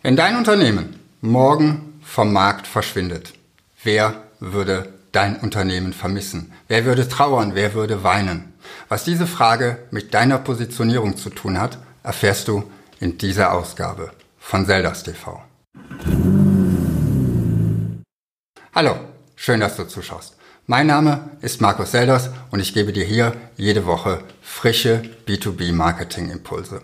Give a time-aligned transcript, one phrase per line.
[0.00, 3.32] Wenn dein Unternehmen morgen vom Markt verschwindet,
[3.82, 6.52] wer würde dein Unternehmen vermissen?
[6.68, 7.56] Wer würde trauern?
[7.56, 8.52] Wer würde weinen?
[8.88, 12.62] Was diese Frage mit deiner Positionierung zu tun hat, erfährst du
[13.00, 15.42] in dieser Ausgabe von Zeldas TV.
[18.72, 18.94] Hallo,
[19.34, 20.36] schön, dass du zuschaust.
[20.68, 26.82] Mein Name ist Markus Selders und ich gebe dir hier jede Woche frische B2B-Marketing-Impulse.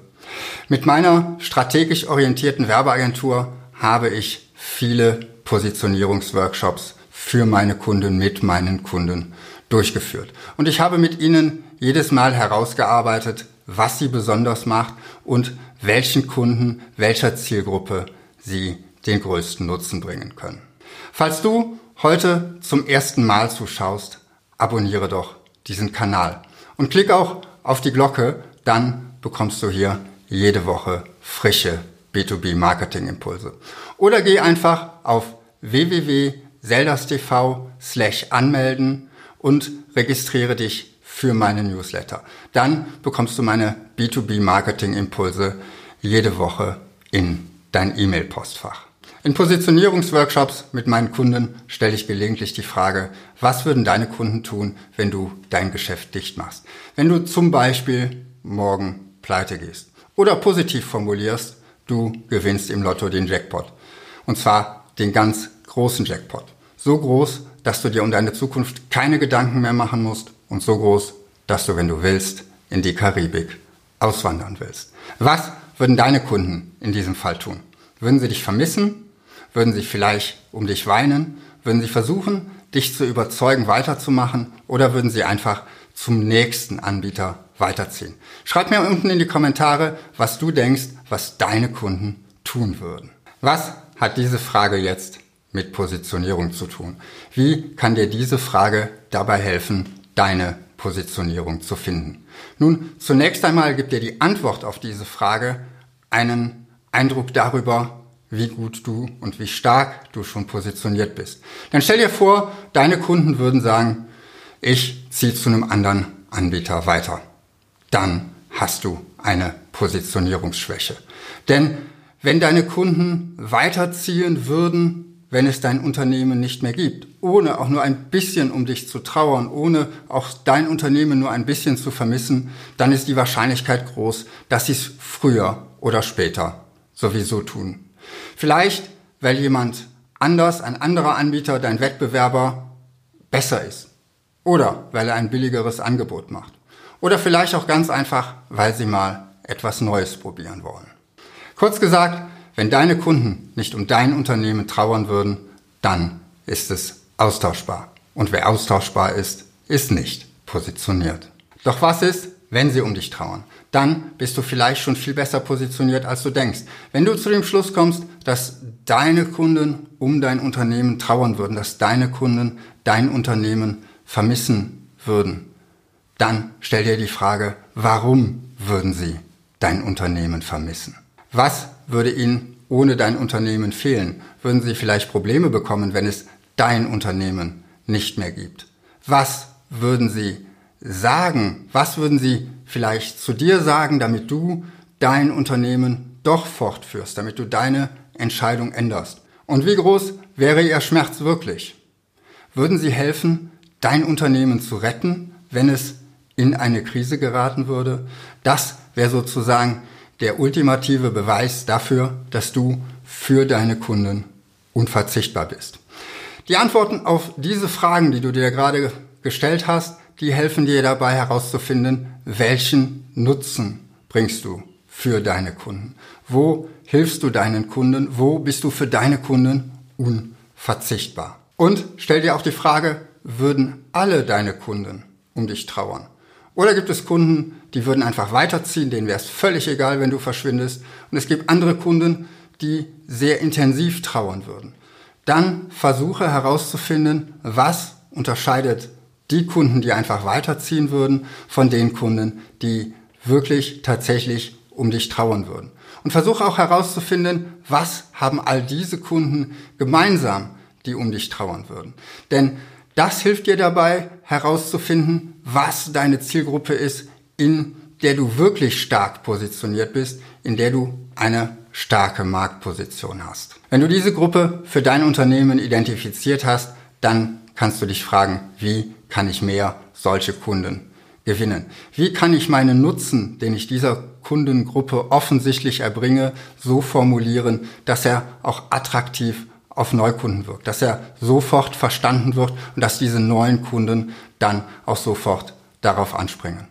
[0.69, 9.35] Mit meiner strategisch orientierten Werbeagentur habe ich viele Positionierungsworkshops für meine Kunden, mit meinen Kunden
[9.69, 10.33] durchgeführt.
[10.57, 16.83] Und ich habe mit ihnen jedes Mal herausgearbeitet, was sie besonders macht und welchen Kunden,
[16.97, 18.07] welcher Zielgruppe
[18.39, 20.63] sie den größten Nutzen bringen können.
[21.13, 24.19] Falls du heute zum ersten Mal zuschaust,
[24.59, 25.37] abonniere doch
[25.67, 26.43] diesen Kanal
[26.77, 31.81] und klick auch auf die Glocke, dann bekommst du hier jede Woche frische
[32.15, 33.55] B2B Marketing Impulse.
[33.97, 42.25] Oder geh einfach auf www.seldas.tv slash anmelden und registriere dich für meine Newsletter.
[42.53, 45.57] Dann bekommst du meine B2B Marketing Impulse
[46.01, 48.87] jede Woche in dein E-Mail-Postfach.
[49.23, 53.09] In Positionierungsworkshops mit meinen Kunden stelle ich gelegentlich die Frage,
[53.41, 56.65] was würden deine Kunden tun, wenn du dein Geschäft dicht machst?
[56.95, 59.94] Wenn du zum Beispiel morgen pleite gehst.
[60.17, 63.73] Oder positiv formulierst, du gewinnst im Lotto den Jackpot.
[64.27, 66.45] Und zwar den ganz großen Jackpot.
[66.77, 70.79] So groß, dass du dir um deine Zukunft keine Gedanken mehr machen musst und so
[70.79, 71.15] groß,
[71.47, 73.59] dass du, wenn du willst, in die Karibik
[73.99, 74.93] auswandern willst.
[75.19, 77.61] Was würden deine Kunden in diesem Fall tun?
[78.01, 79.11] Würden sie dich vermissen?
[79.53, 81.39] Würden sie vielleicht um dich weinen?
[81.65, 84.53] Würden sie versuchen, dich zu überzeugen, weiterzumachen?
[84.67, 85.63] Oder würden sie einfach
[85.95, 88.15] zum nächsten Anbieter weiterziehen?
[88.45, 93.11] Schreib mir unten in die Kommentare, was du denkst, was deine Kunden tun würden.
[93.41, 95.19] Was hat diese Frage jetzt
[95.53, 96.97] mit Positionierung zu tun?
[97.33, 102.27] Wie kann dir diese Frage dabei helfen, deine Positionierung zu finden?
[102.59, 105.61] Nun, zunächst einmal gibt dir die Antwort auf diese Frage
[106.11, 108.01] einen Eindruck darüber,
[108.31, 111.43] wie gut du und wie stark du schon positioniert bist.
[111.71, 114.07] Dann stell dir vor, deine Kunden würden sagen,
[114.61, 117.21] ich ziehe zu einem anderen Anbieter weiter.
[117.95, 120.97] Dann hast du eine Positionierungsschwäche.
[121.49, 121.79] Denn
[122.23, 127.83] wenn deine Kunden weiterziehen würden, wenn es dein Unternehmen nicht mehr gibt, ohne auch nur
[127.83, 132.51] ein bisschen um dich zu trauern, ohne auch dein Unternehmen nur ein bisschen zu vermissen,
[132.79, 137.91] dann ist die Wahrscheinlichkeit groß, dass sie es früher oder später sowieso tun.
[138.35, 138.91] Vielleicht,
[139.21, 139.87] weil jemand
[140.19, 142.73] anders, ein anderer Anbieter, dein Wettbewerber,
[143.31, 143.91] besser ist.
[144.43, 146.55] Oder weil er ein billigeres Angebot macht.
[147.05, 150.87] Oder vielleicht auch ganz einfach, weil sie mal etwas Neues probieren wollen.
[151.55, 155.37] Kurz gesagt, wenn deine Kunden nicht um dein Unternehmen trauern würden,
[155.83, 157.93] dann ist es austauschbar.
[158.15, 161.29] Und wer austauschbar ist, ist nicht positioniert.
[161.63, 163.45] Doch was ist, wenn sie um dich trauern?
[163.71, 166.61] Dann bist du vielleicht schon viel besser positioniert, als du denkst.
[166.93, 171.77] Wenn du zu dem Schluss kommst, dass deine Kunden um dein Unternehmen trauern würden, dass
[171.77, 175.51] deine Kunden dein Unternehmen vermissen würden,
[176.19, 179.19] dann stell dir die Frage, warum würden sie
[179.59, 180.97] dein Unternehmen vermissen?
[181.33, 184.23] Was würde ihnen ohne dein Unternehmen fehlen?
[184.43, 186.27] Würden sie vielleicht Probleme bekommen, wenn es
[186.57, 188.67] dein Unternehmen nicht mehr gibt?
[189.07, 190.47] Was würden sie
[190.81, 191.69] sagen?
[191.73, 194.65] Was würden sie vielleicht zu dir sagen, damit du
[194.99, 199.23] dein Unternehmen doch fortführst, damit du deine Entscheidung änderst?
[199.47, 201.75] Und wie groß wäre ihr Schmerz wirklich?
[202.55, 203.51] Würden sie helfen,
[203.81, 205.97] dein Unternehmen zu retten, wenn es
[206.37, 208.07] in eine Krise geraten würde?
[208.43, 209.83] Das wäre sozusagen
[210.21, 214.25] der ultimative Beweis dafür, dass du für deine Kunden
[214.73, 215.79] unverzichtbar bist.
[216.49, 218.93] Die Antworten auf diese Fragen, die du dir gerade
[219.23, 225.95] gestellt hast, die helfen dir dabei herauszufinden, welchen Nutzen bringst du für deine Kunden.
[226.29, 228.09] Wo hilfst du deinen Kunden?
[228.13, 231.41] Wo bist du für deine Kunden unverzichtbar?
[231.57, 235.05] Und stell dir auch die Frage, würden alle deine Kunden
[235.35, 236.07] um dich trauern?
[236.55, 240.19] Oder gibt es Kunden, die würden einfach weiterziehen, denen wäre es völlig egal, wenn du
[240.19, 240.83] verschwindest.
[241.11, 242.29] Und es gibt andere Kunden,
[242.61, 244.75] die sehr intensiv trauern würden.
[245.25, 248.91] Dann versuche herauszufinden, was unterscheidet
[249.31, 255.47] die Kunden, die einfach weiterziehen würden, von den Kunden, die wirklich tatsächlich um dich trauern
[255.47, 255.73] würden.
[256.05, 260.51] Und versuche auch herauszufinden, was haben all diese Kunden gemeinsam,
[260.85, 261.95] die um dich trauern würden.
[262.31, 262.59] Denn
[262.95, 269.93] das hilft dir dabei herauszufinden, was deine Zielgruppe ist, in der du wirklich stark positioniert
[269.93, 273.57] bist, in der du eine starke Marktposition hast.
[273.71, 278.95] Wenn du diese Gruppe für dein Unternehmen identifiziert hast, dann kannst du dich fragen, wie
[279.09, 280.91] kann ich mehr solche Kunden
[281.25, 281.67] gewinnen?
[281.95, 288.27] Wie kann ich meinen Nutzen, den ich dieser Kundengruppe offensichtlich erbringe, so formulieren, dass er
[288.43, 294.15] auch attraktiv auf Neukunden wirkt, dass er sofort verstanden wird und dass diese neuen Kunden
[294.39, 296.69] dann auch sofort darauf anspringen.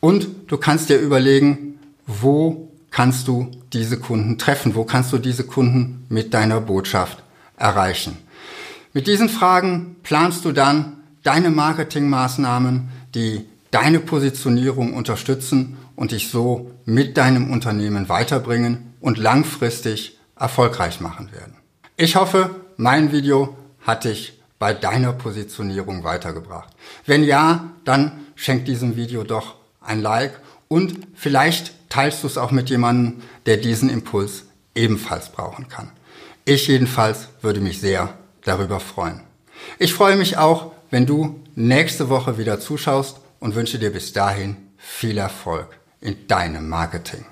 [0.00, 5.44] Und du kannst dir überlegen, wo kannst du diese Kunden treffen, wo kannst du diese
[5.44, 7.22] Kunden mit deiner Botschaft
[7.56, 8.16] erreichen.
[8.92, 16.70] Mit diesen Fragen planst du dann deine Marketingmaßnahmen, die deine Positionierung unterstützen und dich so
[16.84, 21.56] mit deinem Unternehmen weiterbringen und langfristig erfolgreich machen werden.
[21.96, 26.68] Ich hoffe, mein Video hat dich bei deiner Positionierung weitergebracht.
[27.06, 32.50] Wenn ja, dann schenk diesem Video doch ein Like und vielleicht teilst du es auch
[32.50, 35.92] mit jemandem, der diesen Impuls ebenfalls brauchen kann.
[36.44, 38.12] Ich jedenfalls würde mich sehr
[38.42, 39.20] darüber freuen.
[39.78, 44.56] Ich freue mich auch, wenn du nächste Woche wieder zuschaust und wünsche dir bis dahin
[44.78, 45.68] viel Erfolg
[46.00, 47.24] in deinem Marketing.